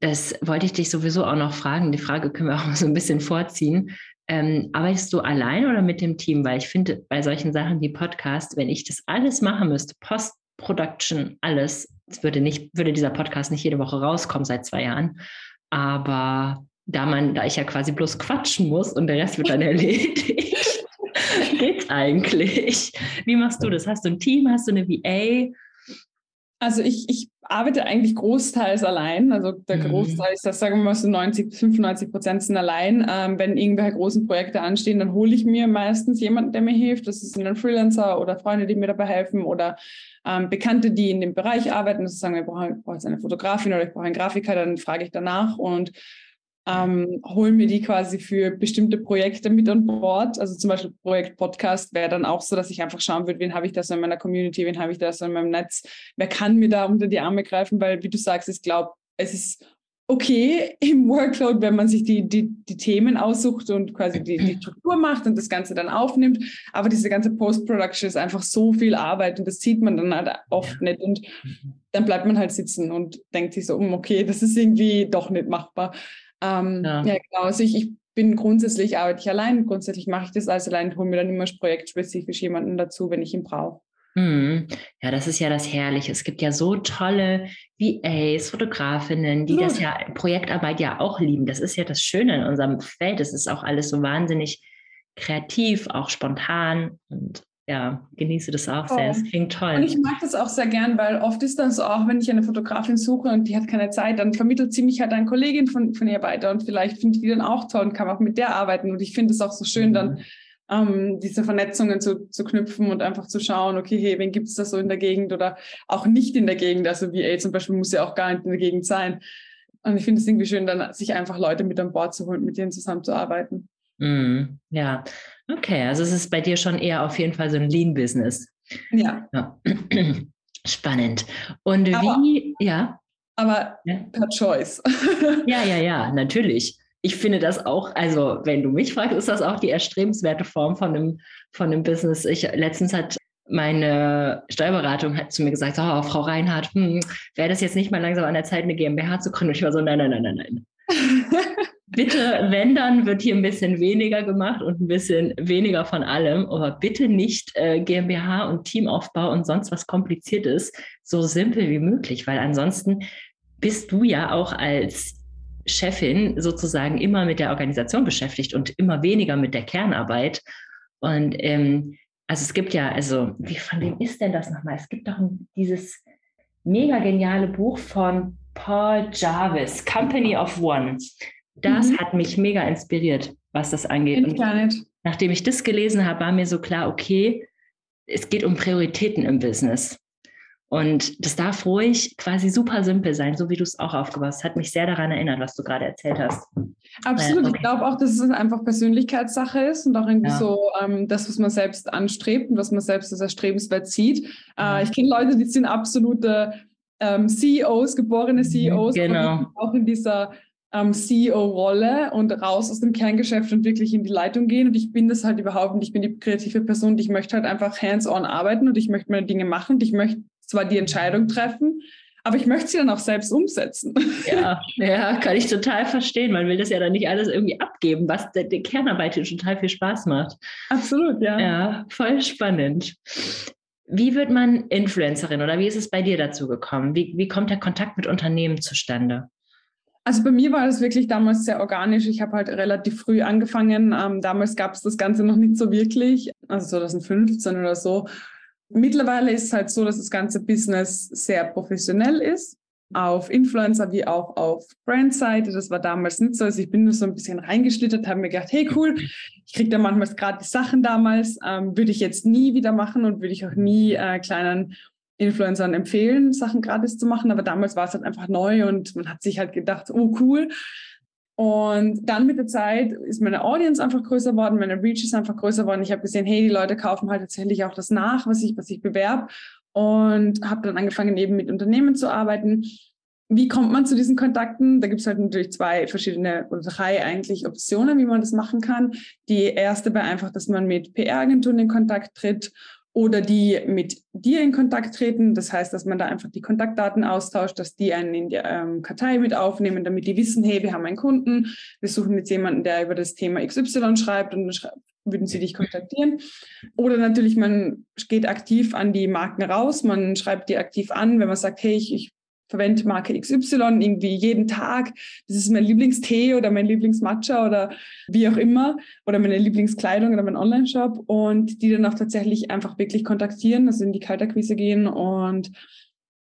[0.00, 1.92] das wollte ich dich sowieso auch noch fragen.
[1.92, 3.96] Die Frage können wir auch so ein bisschen vorziehen.
[4.28, 6.44] Ähm, arbeitest du allein oder mit dem Team?
[6.44, 11.38] Weil ich finde, bei solchen Sachen wie Podcast, wenn ich das alles machen müsste, Post-Production,
[11.40, 11.88] alles,
[12.22, 15.20] würde, nicht, würde dieser Podcast nicht jede Woche rauskommen seit zwei Jahren.
[15.70, 19.62] Aber da man, da ich ja quasi bloß quatschen muss und der Rest wird dann
[19.62, 20.24] erledigt,
[21.58, 22.92] geht's eigentlich.
[23.24, 23.86] Wie machst du das?
[23.86, 24.48] Hast du ein Team?
[24.48, 25.52] Hast du eine VA?
[26.58, 29.32] Also ich, ich arbeite eigentlich großteils allein.
[29.32, 29.88] Also der mhm.
[29.90, 33.06] Großteil ist das, sagen wir mal so 90 bis 95 Prozent sind allein.
[33.08, 37.06] Ähm, wenn irgendwelche großen Projekte anstehen, dann hole ich mir meistens jemanden, der mir hilft.
[37.06, 39.76] Das ist ein Freelancer oder Freunde, die mir dabei helfen oder
[40.24, 42.04] ähm, Bekannte, die in dem Bereich arbeiten.
[42.04, 44.78] Das ist sagen, wir brauchen, brauche jetzt eine Fotografin oder ich brauche einen Grafiker, dann
[44.78, 45.92] frage ich danach und
[46.68, 50.38] ähm, holen mir die quasi für bestimmte Projekte mit an Bord.
[50.40, 53.54] Also zum Beispiel Projekt Podcast wäre dann auch so, dass ich einfach schauen würde, wen
[53.54, 55.82] habe ich da so in meiner Community, wen habe ich da so in meinem Netz,
[56.16, 59.32] wer kann mir da unter die Arme greifen, weil wie du sagst, ich glaube, es
[59.32, 59.64] ist
[60.08, 64.56] okay im Workload, wenn man sich die, die, die Themen aussucht und quasi die, die
[64.56, 66.42] Struktur macht und das Ganze dann aufnimmt.
[66.72, 70.30] Aber diese ganze Post-Production ist einfach so viel Arbeit und das sieht man dann halt
[70.50, 71.00] oft nicht.
[71.00, 71.20] Und
[71.92, 75.30] dann bleibt man halt sitzen und denkt sich so, hm, okay, das ist irgendwie doch
[75.30, 75.94] nicht machbar.
[76.42, 77.04] Ähm, ja.
[77.04, 77.16] ja.
[77.18, 77.42] genau.
[77.42, 79.66] Also ich, ich bin grundsätzlich arbeite ich allein.
[79.66, 83.34] Grundsätzlich mache ich das alles allein, hole mir dann immer projektspezifisch jemanden dazu, wenn ich
[83.34, 83.80] ihn brauche.
[84.16, 84.68] Mhm.
[85.02, 86.10] Ja, das ist ja das Herrliche.
[86.10, 91.44] Es gibt ja so tolle VAs, Fotografinnen, die das ja Projektarbeit ja auch lieben.
[91.44, 93.20] Das ist ja das Schöne in unserem Feld.
[93.20, 94.62] Es ist auch alles so wahnsinnig
[95.16, 99.10] kreativ, auch spontan und ja, genieße das auch sehr.
[99.10, 99.74] Es klingt toll.
[99.74, 102.30] Und ich mag das auch sehr gern, weil oft ist dann so, auch wenn ich
[102.30, 105.66] eine Fotografin suche und die hat keine Zeit, dann vermittelt sie mich halt eine Kollegin
[105.66, 108.20] von, von ihr weiter und vielleicht finde ich die dann auch toll und kann auch
[108.20, 108.92] mit der arbeiten.
[108.92, 109.94] Und ich finde es auch so schön, mhm.
[109.94, 110.18] dann
[110.70, 114.54] ähm, diese Vernetzungen zu, zu knüpfen und einfach zu schauen, okay, hey, wen gibt es
[114.54, 115.56] da so in der Gegend oder
[115.88, 116.86] auch nicht in der Gegend.
[116.86, 119.20] Also VA zum Beispiel muss ja auch gar nicht in der Gegend sein.
[119.82, 122.44] Und ich finde es irgendwie schön, dann sich einfach Leute mit an Bord zu holen,
[122.44, 123.68] mit denen zusammenzuarbeiten.
[123.98, 125.04] Mm, ja,
[125.50, 125.82] okay.
[125.82, 128.48] Also es ist bei dir schon eher auf jeden Fall so ein Lean-Business.
[128.90, 129.28] Ja.
[129.32, 129.58] ja.
[130.66, 131.26] Spannend.
[131.62, 132.98] Und aber, wie, ja.
[133.36, 134.00] Aber ja.
[134.12, 134.82] per Choice.
[135.46, 136.78] ja, ja, ja, natürlich.
[137.02, 140.76] Ich finde das auch, also wenn du mich fragst, ist das auch die erstrebenswerte Form
[140.76, 141.20] von einem,
[141.52, 142.24] von einem Business.
[142.24, 143.16] Ich letztens hat
[143.48, 147.00] meine Steuerberatung hat zu mir gesagt, oh, Frau Reinhardt, hm,
[147.36, 149.50] wäre das jetzt nicht mal langsam an der Zeit, eine GmbH zu gründen?
[149.50, 150.66] Und ich war so, nein, nein, nein, nein, nein.
[151.86, 156.46] bitte, wenn dann, wird hier ein bisschen weniger gemacht und ein bisschen weniger von allem,
[156.46, 160.72] aber bitte nicht äh, GmbH und Teamaufbau und sonst was Kompliziertes
[161.02, 163.00] so simpel wie möglich, weil ansonsten
[163.58, 165.16] bist du ja auch als
[165.66, 170.42] Chefin sozusagen immer mit der Organisation beschäftigt und immer weniger mit der Kernarbeit.
[171.00, 171.96] Und ähm,
[172.26, 174.76] also es gibt ja, also wie von wem ist denn das nochmal?
[174.76, 175.18] Es gibt doch
[175.56, 176.02] dieses
[176.64, 180.98] mega geniale Buch von Paul Jarvis, Company of One.
[181.56, 181.98] Das mhm.
[181.98, 184.24] hat mich mega inspiriert, was das angeht.
[184.24, 187.46] Und nachdem ich das gelesen habe, war mir so klar, okay,
[188.06, 189.98] es geht um Prioritäten im Business.
[190.68, 194.44] Und das darf ruhig quasi super simpel sein, so wie du es auch aufgebaut hast.
[194.44, 196.44] Hat mich sehr daran erinnert, was du gerade erzählt hast.
[197.04, 197.44] Absolut.
[197.44, 197.56] Äh, okay.
[197.56, 200.38] Ich glaube auch, dass es einfach Persönlichkeitssache ist und auch irgendwie ja.
[200.38, 204.28] so ähm, das, was man selbst anstrebt und was man selbst als erstrebenswert sieht.
[204.58, 206.52] Äh, ich kenne Leute, die sind absolute
[206.98, 209.46] ähm, CEOs, geborene CEOs, genau.
[209.54, 210.32] auch in dieser
[210.76, 214.68] ähm, CEO-Rolle und raus aus dem Kerngeschäft und wirklich in die Leitung gehen.
[214.68, 215.88] Und ich bin das halt überhaupt nicht.
[215.88, 216.92] Ich bin die kreative Person.
[216.92, 219.92] Und ich möchte halt einfach hands-on arbeiten und ich möchte meine Dinge machen und ich
[219.92, 221.82] möchte zwar die Entscheidung treffen,
[222.22, 223.94] aber ich möchte sie dann auch selbst umsetzen.
[224.26, 226.32] Ja, ja, kann ich total verstehen.
[226.32, 229.68] Man will das ja dann nicht alles irgendwie abgeben, was der, der Kernarbeit total viel
[229.68, 230.36] Spaß macht.
[230.68, 231.38] Absolut, ja.
[231.38, 232.96] Ja, voll spannend.
[233.86, 236.96] Wie wird man Influencerin oder wie ist es bei dir dazu gekommen?
[236.96, 239.28] Wie, wie kommt der Kontakt mit Unternehmen zustande?
[240.06, 242.06] Also bei mir war das wirklich damals sehr organisch.
[242.06, 243.92] Ich habe halt relativ früh angefangen.
[243.92, 248.06] Ähm, damals gab es das Ganze noch nicht so wirklich, also 2015 oder so.
[248.68, 252.56] Mittlerweile ist es halt so, dass das ganze Business sehr professionell ist,
[252.94, 255.50] auf Influencer wie auch auf Brandseite.
[255.50, 256.44] Das war damals nicht so.
[256.44, 258.94] Also ich bin nur so ein bisschen reingeschlittert, habe mir gedacht, hey cool,
[259.44, 263.04] ich kriege da manchmal gerade die Sachen damals, ähm, würde ich jetzt nie wieder machen
[263.06, 264.76] und würde ich auch nie äh, kleinen
[265.18, 267.30] Influencern empfehlen, Sachen gratis zu machen.
[267.30, 270.48] Aber damals war es halt einfach neu und man hat sich halt gedacht, oh cool.
[271.36, 275.36] Und dann mit der Zeit ist meine Audience einfach größer geworden, meine Reach ist einfach
[275.36, 275.82] größer geworden.
[275.82, 278.70] Ich habe gesehen, hey, die Leute kaufen halt tatsächlich auch das nach, was ich, was
[278.70, 279.28] ich bewerbe.
[279.72, 282.64] Und habe dann angefangen, eben mit Unternehmen zu arbeiten.
[283.28, 284.80] Wie kommt man zu diesen Kontakten?
[284.80, 288.62] Da gibt es halt natürlich zwei verschiedene oder drei eigentlich Optionen, wie man das machen
[288.62, 288.92] kann.
[289.28, 292.50] Die erste wäre einfach, dass man mit PR-Agenturen in Kontakt tritt
[292.94, 295.34] oder die mit dir in Kontakt treten.
[295.34, 298.82] Das heißt, dass man da einfach die Kontaktdaten austauscht, dass die einen in die ähm,
[298.82, 302.64] Kartei mit aufnehmen, damit die wissen, hey, wir haben einen Kunden, wir suchen jetzt jemanden,
[302.64, 304.70] der über das Thema XY schreibt und dann schrei
[305.06, 306.20] würden sie dich kontaktieren.
[306.76, 311.28] Oder natürlich, man geht aktiv an die Marken raus, man schreibt die aktiv an, wenn
[311.28, 312.10] man sagt, hey, ich, ich
[312.48, 314.92] verwende Marke XY irgendwie jeden Tag.
[315.28, 317.70] Das ist mein Lieblingstee oder mein Lieblingsmatcha oder
[318.08, 322.78] wie auch immer oder meine Lieblingskleidung oder mein Online-Shop und die dann auch tatsächlich einfach
[322.78, 325.50] wirklich kontaktieren, also in die Kaltakquise gehen und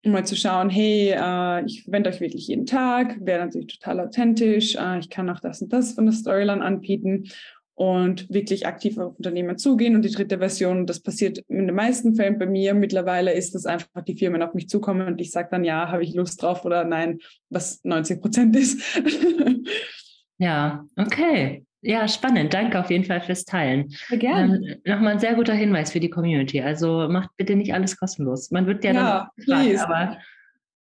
[0.06, 4.76] mal zu schauen, hey, äh, ich verwende euch wirklich jeden Tag, wäre natürlich total authentisch,
[4.76, 7.30] äh, ich kann auch das und das von der Storyline anbieten
[7.76, 9.96] und wirklich aktiv auf Unternehmen zugehen.
[9.96, 13.66] Und die dritte Version, das passiert in den meisten Fällen bei mir mittlerweile, ist, dass
[13.66, 16.66] einfach die Firmen auf mich zukommen und ich sage dann, ja, habe ich Lust drauf
[16.66, 18.82] oder nein, was 90 Prozent ist.
[20.38, 21.66] ja, okay.
[21.86, 22.54] Ja, spannend.
[22.54, 23.90] Danke auf jeden Fall fürs Teilen.
[24.08, 24.56] Sehr gerne.
[24.56, 26.62] Ähm, Nochmal ein sehr guter Hinweis für die Community.
[26.62, 28.52] Also macht bitte nicht alles kostenlos.
[28.52, 30.18] Man wird ja, ja dann gefragt, aber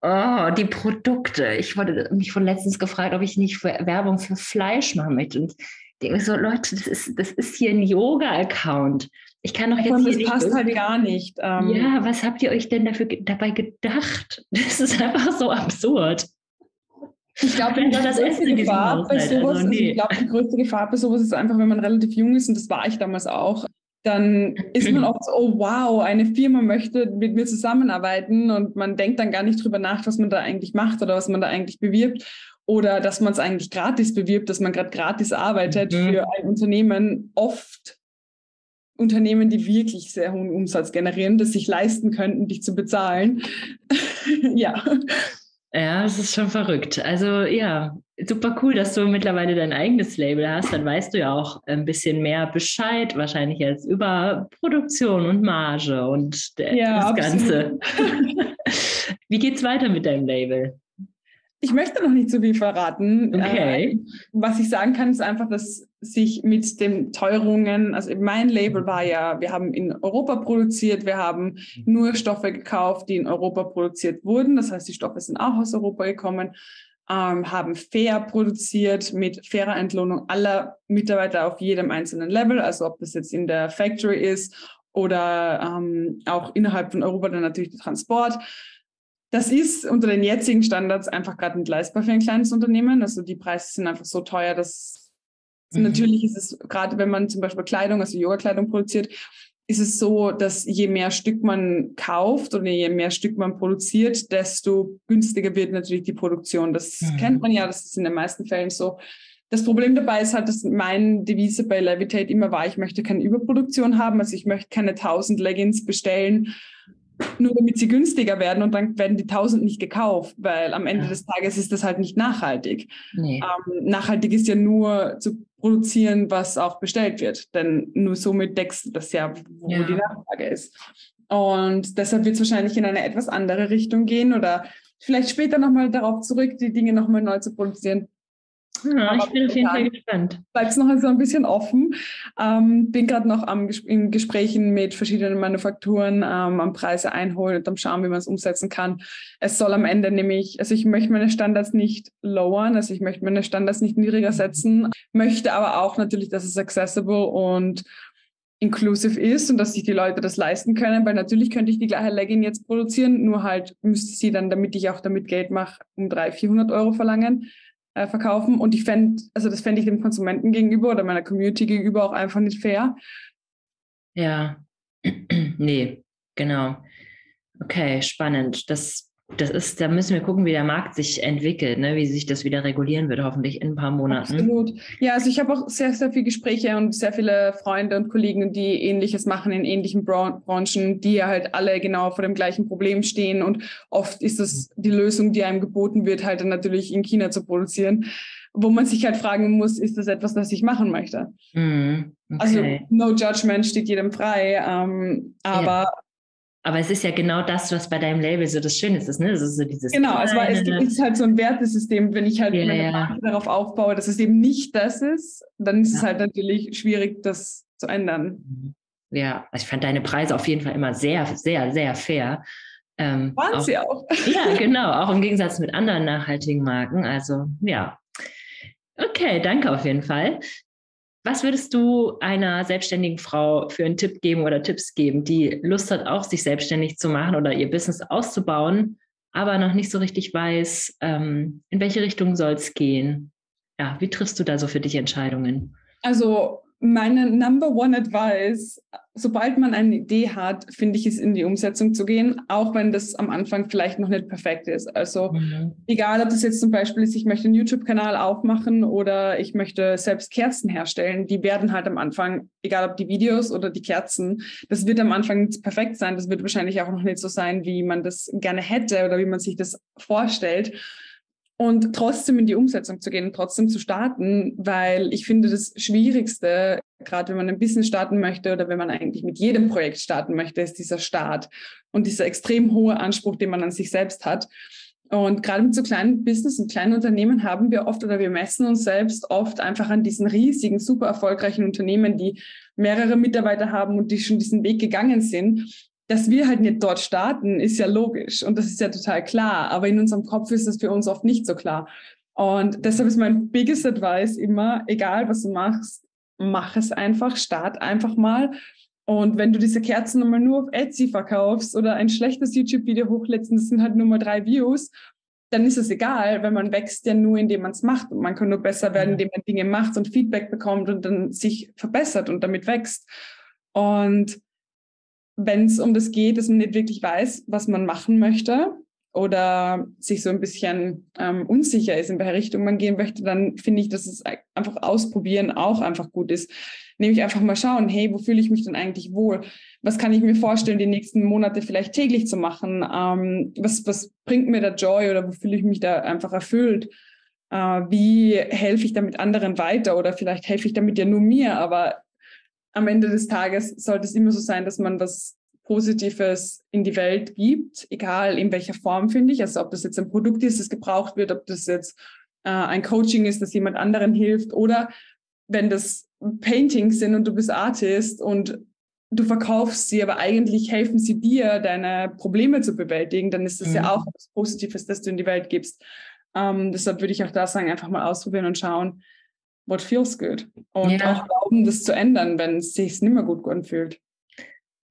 [0.07, 1.55] Oh, die Produkte.
[1.55, 5.41] Ich wurde mich von letztens gefragt, ob ich nicht für Werbung für Fleisch machen möchte.
[5.41, 5.55] Und
[6.01, 9.09] denke so, Leute, das ist, das ist hier ein Yoga-Account.
[9.41, 11.37] Ich kann doch jetzt Und das hier passt halt gar nicht.
[11.39, 14.43] Ähm, ja, was habt ihr euch denn dafür dabei gedacht?
[14.51, 16.25] Das ist einfach so absurd.
[17.41, 19.75] Ich glaube, die größte Gefahr bei sowas, also, nee.
[19.77, 22.47] also ich glaube, die größte Gefahr bei sowas ist einfach, wenn man relativ jung ist,
[22.47, 23.65] und das war ich damals auch,
[24.03, 28.95] dann ist man oft so, oh wow, eine Firma möchte mit mir zusammenarbeiten und man
[28.95, 31.47] denkt dann gar nicht drüber nach, was man da eigentlich macht oder was man da
[31.47, 32.25] eigentlich bewirbt
[32.65, 36.09] oder dass man es eigentlich gratis bewirbt, dass man gerade gratis arbeitet mhm.
[36.09, 37.31] für ein Unternehmen.
[37.35, 37.97] Oft
[38.97, 43.43] Unternehmen, die wirklich sehr hohen Umsatz generieren, das sich leisten könnten, dich zu bezahlen.
[44.55, 44.83] ja.
[45.73, 47.03] Ja, das ist schon verrückt.
[47.03, 50.71] Also ja, super cool, dass du mittlerweile dein eigenes Label hast.
[50.71, 56.07] Dann weißt du ja auch ein bisschen mehr Bescheid, wahrscheinlich jetzt über Produktion und Marge
[56.07, 57.77] und ja, das Ganze.
[59.27, 60.79] Wie geht's weiter mit deinem Label?
[61.65, 63.33] Ich möchte noch nicht so viel verraten.
[63.33, 63.85] Okay.
[63.85, 63.97] Äh,
[64.33, 69.01] was ich sagen kann, ist einfach, dass sich mit den Teuerungen, also mein Label war
[69.01, 74.23] ja, wir haben in Europa produziert, wir haben nur Stoffe gekauft, die in Europa produziert
[74.23, 74.55] wurden.
[74.55, 76.55] Das heißt, die Stoffe sind auch aus Europa gekommen,
[77.09, 82.99] ähm, haben fair produziert mit fairer Entlohnung aller Mitarbeiter auf jedem einzelnen Level, also ob
[82.99, 87.79] das jetzt in der Factory ist oder ähm, auch innerhalb von Europa dann natürlich der
[87.79, 88.37] Transport.
[89.31, 93.01] Das ist unter den jetzigen Standards einfach gerade nicht leistbar für ein kleines Unternehmen.
[93.01, 95.11] Also die Preise sind einfach so teuer, dass
[95.71, 95.83] mhm.
[95.83, 99.09] natürlich ist es gerade, wenn man zum Beispiel Kleidung, also Yoga-Kleidung produziert,
[99.67, 104.31] ist es so, dass je mehr Stück man kauft oder je mehr Stück man produziert,
[104.31, 106.71] desto günstiger wird natürlich die Produktion.
[106.71, 107.17] Das mhm.
[107.17, 108.99] kennt man ja, das ist in den meisten Fällen so.
[109.49, 113.23] Das Problem dabei ist halt, dass mein Devise bei Levitate immer war, ich möchte keine
[113.23, 116.53] Überproduktion haben, also ich möchte keine 1000 Leggings bestellen
[117.39, 121.03] nur damit sie günstiger werden und dann werden die 1000 nicht gekauft, weil am Ende
[121.03, 121.09] ja.
[121.09, 122.89] des Tages ist das halt nicht nachhaltig.
[123.13, 123.41] Nee.
[123.41, 128.85] Ähm, nachhaltig ist ja nur zu produzieren, was auch bestellt wird, denn nur somit deckst
[128.85, 129.83] du das ja, wo ja.
[129.83, 130.77] die Nachfrage ist.
[131.27, 134.65] Und deshalb wird es wahrscheinlich in eine etwas andere Richtung gehen oder
[134.99, 138.07] vielleicht später nochmal darauf zurück, die Dinge nochmal neu zu produzieren.
[138.83, 140.41] Ja, ich bin auf jeden Fall gespannt.
[140.53, 141.95] Bleibt es noch so ein bisschen offen.
[142.39, 147.67] Ähm, bin gerade noch am, in Gesprächen mit verschiedenen Manufakturen ähm, am Preise einholen und
[147.67, 149.01] am schauen, wie man es umsetzen kann.
[149.39, 153.23] Es soll am Ende nämlich, also ich möchte meine Standards nicht lowern, also ich möchte
[153.23, 157.83] meine Standards nicht niedriger setzen, möchte aber auch natürlich, dass es accessible und
[158.59, 161.87] inclusive ist und dass sich die Leute das leisten können, weil natürlich könnte ich die
[161.87, 165.81] gleiche Legging jetzt produzieren, nur halt müsste sie dann, damit ich auch damit Geld mache,
[165.95, 167.51] um 300, 400 Euro verlangen
[167.95, 168.59] äh, verkaufen.
[168.59, 172.11] Und ich fände, also das fände ich dem Konsumenten gegenüber oder meiner Community gegenüber auch
[172.11, 172.95] einfach nicht fair.
[174.13, 174.63] Ja,
[175.57, 176.03] nee,
[176.35, 176.77] genau.
[177.61, 178.69] Okay, spannend.
[178.69, 181.95] Das das ist, da müssen wir gucken, wie der Markt sich entwickelt, ne?
[181.95, 184.33] wie sich das wieder regulieren wird, hoffentlich in ein paar Monaten.
[184.33, 184.73] Absolut.
[184.99, 188.53] Ja, also ich habe auch sehr, sehr viele Gespräche und sehr viele Freunde und Kollegen,
[188.53, 193.43] die ähnliches machen in ähnlichen Branchen, die halt alle genau vor dem gleichen Problem stehen.
[193.43, 197.29] Und oft ist das die Lösung, die einem geboten wird, halt dann natürlich in China
[197.29, 198.05] zu produzieren
[198.57, 201.33] wo man sich halt fragen muss, ist das etwas, das ich machen möchte?
[201.53, 202.39] Mm, okay.
[202.39, 205.91] Also no judgment steht jedem frei, ähm, aber ja.
[206.65, 209.31] Aber es ist ja genau das, was bei deinem Label so das Schöne ist, ne?
[209.31, 212.55] Das ist so dieses genau, also es ist halt so ein Wertesystem, wenn ich halt
[212.55, 213.17] ja, meine ja.
[213.21, 215.99] darauf aufbaue, dass es eben nicht das ist, dann ist ja.
[215.99, 218.43] es halt natürlich schwierig, das zu ändern.
[218.47, 218.75] Mhm.
[219.11, 222.43] Ja, also ich fand deine Preise auf jeden Fall immer sehr, sehr, sehr fair.
[222.97, 224.07] Ähm, Waren sie auch.
[224.25, 227.05] Ja, genau, auch im Gegensatz mit anderen nachhaltigen Marken.
[227.05, 227.99] Also ja.
[228.97, 230.39] Okay, danke auf jeden Fall.
[231.25, 235.89] Was würdest du einer selbstständigen Frau für einen Tipp geben oder Tipps geben, die Lust
[235.89, 238.99] hat, auch sich selbstständig zu machen oder ihr Business auszubauen,
[239.31, 243.31] aber noch nicht so richtig weiß, ähm, in welche Richtung soll es gehen?
[243.79, 245.75] Ja, wie triffst du da so für dich Entscheidungen?
[246.03, 248.81] Also meine Number One Advice,
[249.13, 252.91] sobald man eine Idee hat, finde ich es in die Umsetzung zu gehen, auch wenn
[252.91, 254.93] das am Anfang vielleicht noch nicht perfekt ist.
[254.95, 255.73] Also mhm.
[255.87, 259.97] egal, ob das jetzt zum Beispiel ist, ich möchte einen YouTube-Kanal aufmachen oder ich möchte
[259.97, 264.41] selbst Kerzen herstellen, die werden halt am Anfang, egal ob die Videos oder die Kerzen,
[264.67, 266.15] das wird am Anfang nicht perfekt sein.
[266.15, 269.25] Das wird wahrscheinlich auch noch nicht so sein, wie man das gerne hätte oder wie
[269.25, 270.73] man sich das vorstellt
[271.57, 276.81] und trotzdem in die Umsetzung zu gehen, trotzdem zu starten, weil ich finde, das Schwierigste,
[276.99, 280.35] gerade wenn man ein Business starten möchte oder wenn man eigentlich mit jedem Projekt starten
[280.35, 281.49] möchte, ist dieser Start
[281.91, 284.49] und dieser extrem hohe Anspruch, den man an sich selbst hat.
[285.09, 288.65] Und gerade mit so kleinen Business und kleinen Unternehmen haben wir oft oder wir messen
[288.65, 292.41] uns selbst oft einfach an diesen riesigen, super erfolgreichen Unternehmen, die
[292.75, 296.99] mehrere Mitarbeiter haben und die schon diesen Weg gegangen sind dass wir halt nicht dort
[296.99, 299.71] starten, ist ja logisch und das ist ja total klar.
[299.71, 301.87] Aber in unserem Kopf ist es für uns oft nicht so klar.
[302.33, 306.05] Und deshalb ist mein biggest advice immer, egal was du machst,
[306.37, 308.51] mach es einfach, start einfach mal.
[309.05, 313.51] Und wenn du diese Kerzen nochmal nur auf Etsy verkaufst oder ein schlechtes YouTube-Video hochlädst,
[313.51, 314.91] das sind halt nur mal drei Views,
[315.51, 318.11] dann ist es egal, weil man wächst ja nur, indem man es macht.
[318.11, 321.31] Und man kann nur besser werden, indem man Dinge macht und Feedback bekommt und dann
[321.31, 323.07] sich verbessert und damit wächst.
[323.73, 324.41] Und
[325.35, 328.71] wenn es um das geht, dass man nicht wirklich weiß, was man machen möchte
[329.13, 333.57] oder sich so ein bisschen ähm, unsicher ist, in welche Richtung man gehen möchte, dann
[333.57, 336.51] finde ich, dass es einfach ausprobieren auch einfach gut ist.
[336.97, 339.41] Nämlich einfach mal schauen, hey, wo fühle ich mich denn eigentlich wohl?
[339.81, 342.85] Was kann ich mir vorstellen, die nächsten Monate vielleicht täglich zu machen?
[342.89, 346.89] Ähm, was, was bringt mir da Joy oder wo fühle ich mich da einfach erfüllt?
[347.49, 347.57] Äh,
[347.89, 349.97] wie helfe ich damit anderen weiter?
[349.97, 351.95] Oder vielleicht helfe ich damit ja nur mir, aber
[352.75, 356.95] am Ende des Tages sollte es immer so sein, dass man was Positives in die
[356.95, 359.41] Welt gibt, egal in welcher Form, finde ich.
[359.41, 361.97] Also ob das jetzt ein Produkt ist, das gebraucht wird, ob das jetzt
[362.43, 364.89] äh, ein Coaching ist, das jemand anderen hilft oder
[365.47, 366.07] wenn das
[366.41, 368.59] Paintings sind und du bist Artist und
[369.09, 373.69] du verkaufst sie, aber eigentlich helfen sie dir, deine Probleme zu bewältigen, dann ist das
[373.69, 373.75] mhm.
[373.75, 375.83] ja auch was Positives, das du in die Welt gibst.
[376.35, 379.01] Ähm, deshalb würde ich auch da sagen, einfach mal ausprobieren und schauen,
[379.65, 380.47] what feels good.
[380.73, 381.13] Und ja.
[381.13, 383.99] auch glauben, das zu ändern, wenn es sich nicht mehr gut anfühlt.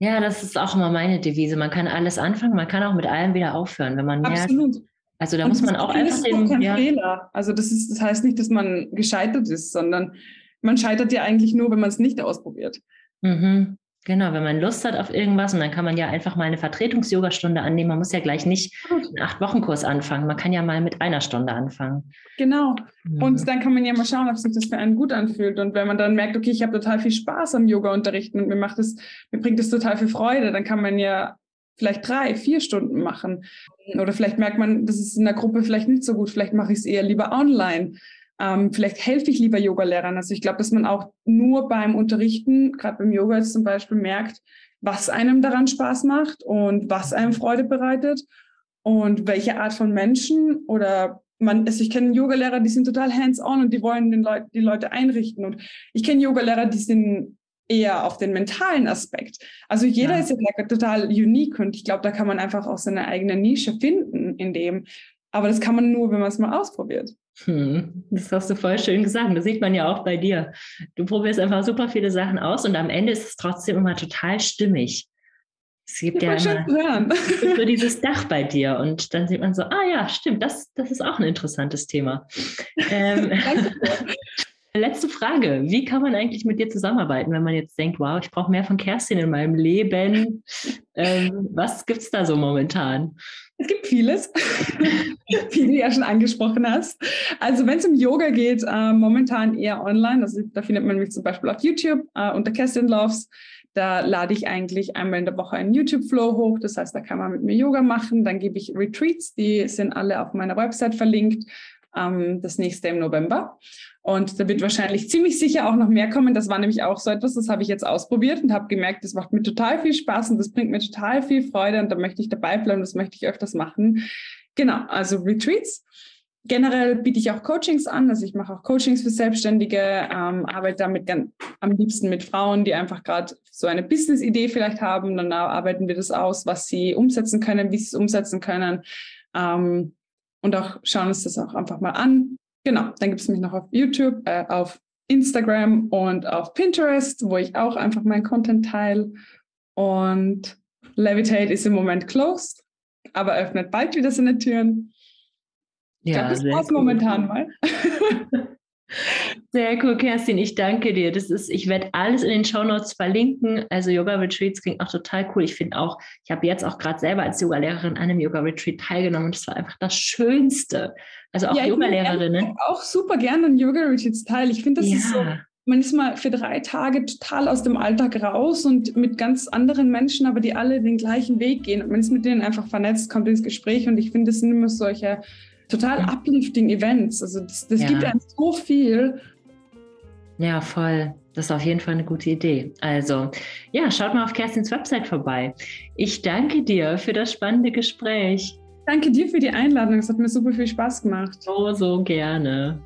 [0.00, 1.56] Ja, das ist auch immer meine Devise.
[1.56, 4.40] Man kann alles anfangen, man kann auch mit allem wieder aufhören, wenn man merkt.
[4.40, 4.82] Absolut.
[5.18, 6.60] Also da und muss man auch einfach den.
[6.60, 6.76] Ja.
[6.76, 7.30] Fehler.
[7.32, 10.14] Also das ist, das heißt nicht, dass man gescheitert ist, sondern
[10.60, 12.80] man scheitert ja eigentlich nur, wenn man es nicht ausprobiert.
[13.22, 13.78] Mhm.
[14.06, 16.58] Genau, wenn man Lust hat auf irgendwas und dann kann man ja einfach mal eine
[16.58, 17.88] Vertretungs-Yoga-Stunde annehmen.
[17.88, 20.26] Man muss ja gleich nicht einen Acht-Wochen-Kurs anfangen.
[20.26, 22.12] Man kann ja mal mit einer Stunde anfangen.
[22.36, 22.76] Genau.
[23.20, 25.58] Und dann kann man ja mal schauen, ob sich das für einen gut anfühlt.
[25.58, 28.56] Und wenn man dann merkt, okay, ich habe total viel Spaß am Yoga-Unterrichten und mir
[28.56, 28.96] macht es,
[29.32, 31.36] mir bringt es total viel Freude, dann kann man ja
[31.76, 33.44] vielleicht drei, vier Stunden machen.
[33.94, 36.28] Oder vielleicht merkt man, das ist in der Gruppe vielleicht nicht so gut.
[36.28, 37.94] Vielleicht mache ich es eher lieber online.
[38.40, 40.16] Ähm, vielleicht helfe ich lieber Yoga-Lehrern.
[40.16, 43.96] Also ich glaube, dass man auch nur beim Unterrichten, gerade beim Yoga jetzt zum Beispiel,
[43.96, 44.40] merkt,
[44.80, 48.20] was einem daran Spaß macht und was einem Freude bereitet
[48.82, 53.62] und welche Art von Menschen oder man, also ich kenne Yogalehrer, die sind total hands-on
[53.62, 55.44] und die wollen den Leut, die Leute einrichten.
[55.44, 59.38] Und ich kenne Yogalehrer, die sind eher auf den mentalen Aspekt.
[59.68, 60.20] Also jeder ja.
[60.20, 63.78] ist ja total unique und ich glaube, da kann man einfach auch seine eigene Nische
[63.80, 64.84] finden in dem.
[65.30, 67.10] Aber das kann man nur, wenn man es mal ausprobiert.
[67.44, 69.36] Hm, das hast du voll schön gesagt.
[69.36, 70.52] Das sieht man ja auch bei dir.
[70.94, 74.38] Du probierst einfach super viele Sachen aus und am Ende ist es trotzdem immer total
[74.38, 75.08] stimmig.
[75.86, 77.14] Es gibt ja, ja immer,
[77.56, 80.90] so dieses Dach bei dir und dann sieht man so, ah ja, stimmt, das, das
[80.90, 82.26] ist auch ein interessantes Thema.
[82.90, 83.30] Ähm,
[84.80, 88.30] letzte Frage, wie kann man eigentlich mit dir zusammenarbeiten, wenn man jetzt denkt, wow, ich
[88.30, 90.42] brauche mehr von Kerstin in meinem Leben.
[90.96, 93.16] Ähm, was gibt es da so momentan?
[93.56, 94.32] Es gibt vieles,
[95.50, 97.02] wie du ja schon angesprochen hast.
[97.40, 100.22] Also wenn es um Yoga geht, äh, momentan eher online.
[100.22, 103.28] Also da findet man mich zum Beispiel auf YouTube äh, unter Kerstin Loves.
[103.74, 106.58] Da lade ich eigentlich einmal in der Woche einen YouTube-Flow hoch.
[106.60, 108.22] Das heißt, da kann man mit mir Yoga machen.
[108.22, 111.44] Dann gebe ich Retreats, die sind alle auf meiner Website verlinkt.
[111.96, 113.58] Ähm, das nächste im November.
[114.02, 116.34] Und da wird wahrscheinlich ziemlich sicher auch noch mehr kommen.
[116.34, 119.14] Das war nämlich auch so etwas, das habe ich jetzt ausprobiert und habe gemerkt, das
[119.14, 122.20] macht mir total viel Spaß und das bringt mir total viel Freude und da möchte
[122.20, 124.04] ich dabei bleiben, das möchte ich öfters machen.
[124.56, 125.84] Genau, also Retreats.
[126.46, 130.76] Generell biete ich auch Coachings an, also ich mache auch Coachings für Selbstständige, ähm, arbeite
[130.76, 131.30] damit ganz,
[131.60, 135.16] am liebsten mit Frauen, die einfach gerade so eine Business-Idee vielleicht haben.
[135.16, 138.82] Dann arbeiten wir das aus, was sie umsetzen können, wie sie es umsetzen können
[139.34, 139.94] ähm,
[140.44, 143.52] und auch schauen uns das auch einfach mal an Genau, dann gibt es mich noch
[143.52, 149.12] auf YouTube, äh, auf Instagram und auf Pinterest, wo ich auch einfach meinen Content teile.
[149.74, 150.56] Und
[150.96, 152.64] Levitate ist im Moment closed,
[153.12, 154.94] aber öffnet bald wieder seine Türen.
[156.02, 157.48] Ja, ich glaube, das war's momentan mal.
[159.50, 160.38] Sehr cool, Kerstin.
[160.38, 161.10] Ich danke dir.
[161.10, 163.64] Das ist, ich werde alles in den Show Notes verlinken.
[163.70, 165.44] Also Yoga Retreats klingt auch total cool.
[165.44, 168.78] Ich finde auch, ich habe jetzt auch gerade selber als Yogalehrerin an einem Yoga Retreat
[168.78, 170.94] teilgenommen und das war einfach das Schönste.
[171.32, 172.54] Also auch ja, Yogalehrerinnen.
[172.66, 174.50] Auch super gerne an Yoga Retreats teil.
[174.50, 174.96] Ich finde, das ja.
[174.96, 175.24] ist so,
[175.66, 179.90] man ist mal für drei Tage total aus dem Alltag raus und mit ganz anderen
[179.90, 181.82] Menschen, aber die alle den gleichen Weg gehen.
[181.82, 184.50] Und man ist mit denen einfach vernetzt, kommt ins Gespräch und ich finde, das sind
[184.50, 185.22] immer solche
[185.76, 186.12] total ja.
[186.12, 187.22] uplifting Events.
[187.22, 187.88] Also das, das ja.
[187.88, 189.20] gibt einem so viel.
[190.38, 191.14] Ja, voll.
[191.34, 192.72] Das ist auf jeden Fall eine gute Idee.
[192.80, 193.30] Also,
[193.72, 195.52] ja, schaut mal auf Kerstins Website vorbei.
[195.96, 198.58] Ich danke dir für das spannende Gespräch.
[198.86, 199.98] Danke dir für die Einladung.
[199.98, 201.42] Es hat mir super viel Spaß gemacht.
[201.42, 202.80] So, so gerne.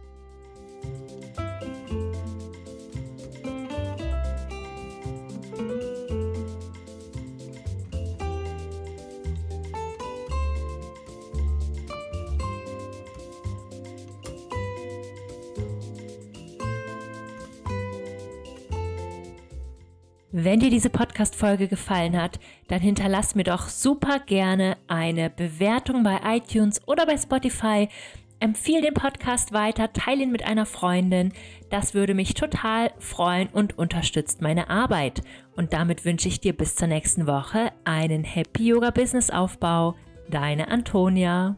[20.40, 26.20] Wenn dir diese Podcast-Folge gefallen hat, dann hinterlass mir doch super gerne eine Bewertung bei
[26.37, 27.88] iTunes oder bei Spotify.
[28.38, 31.33] Empfehle den Podcast weiter, teile ihn mit einer Freundin.
[31.70, 35.22] Das würde mich total freuen und unterstützt meine Arbeit.
[35.57, 39.96] Und damit wünsche ich dir bis zur nächsten Woche einen Happy Yoga Business Aufbau.
[40.31, 41.57] Deine Antonia.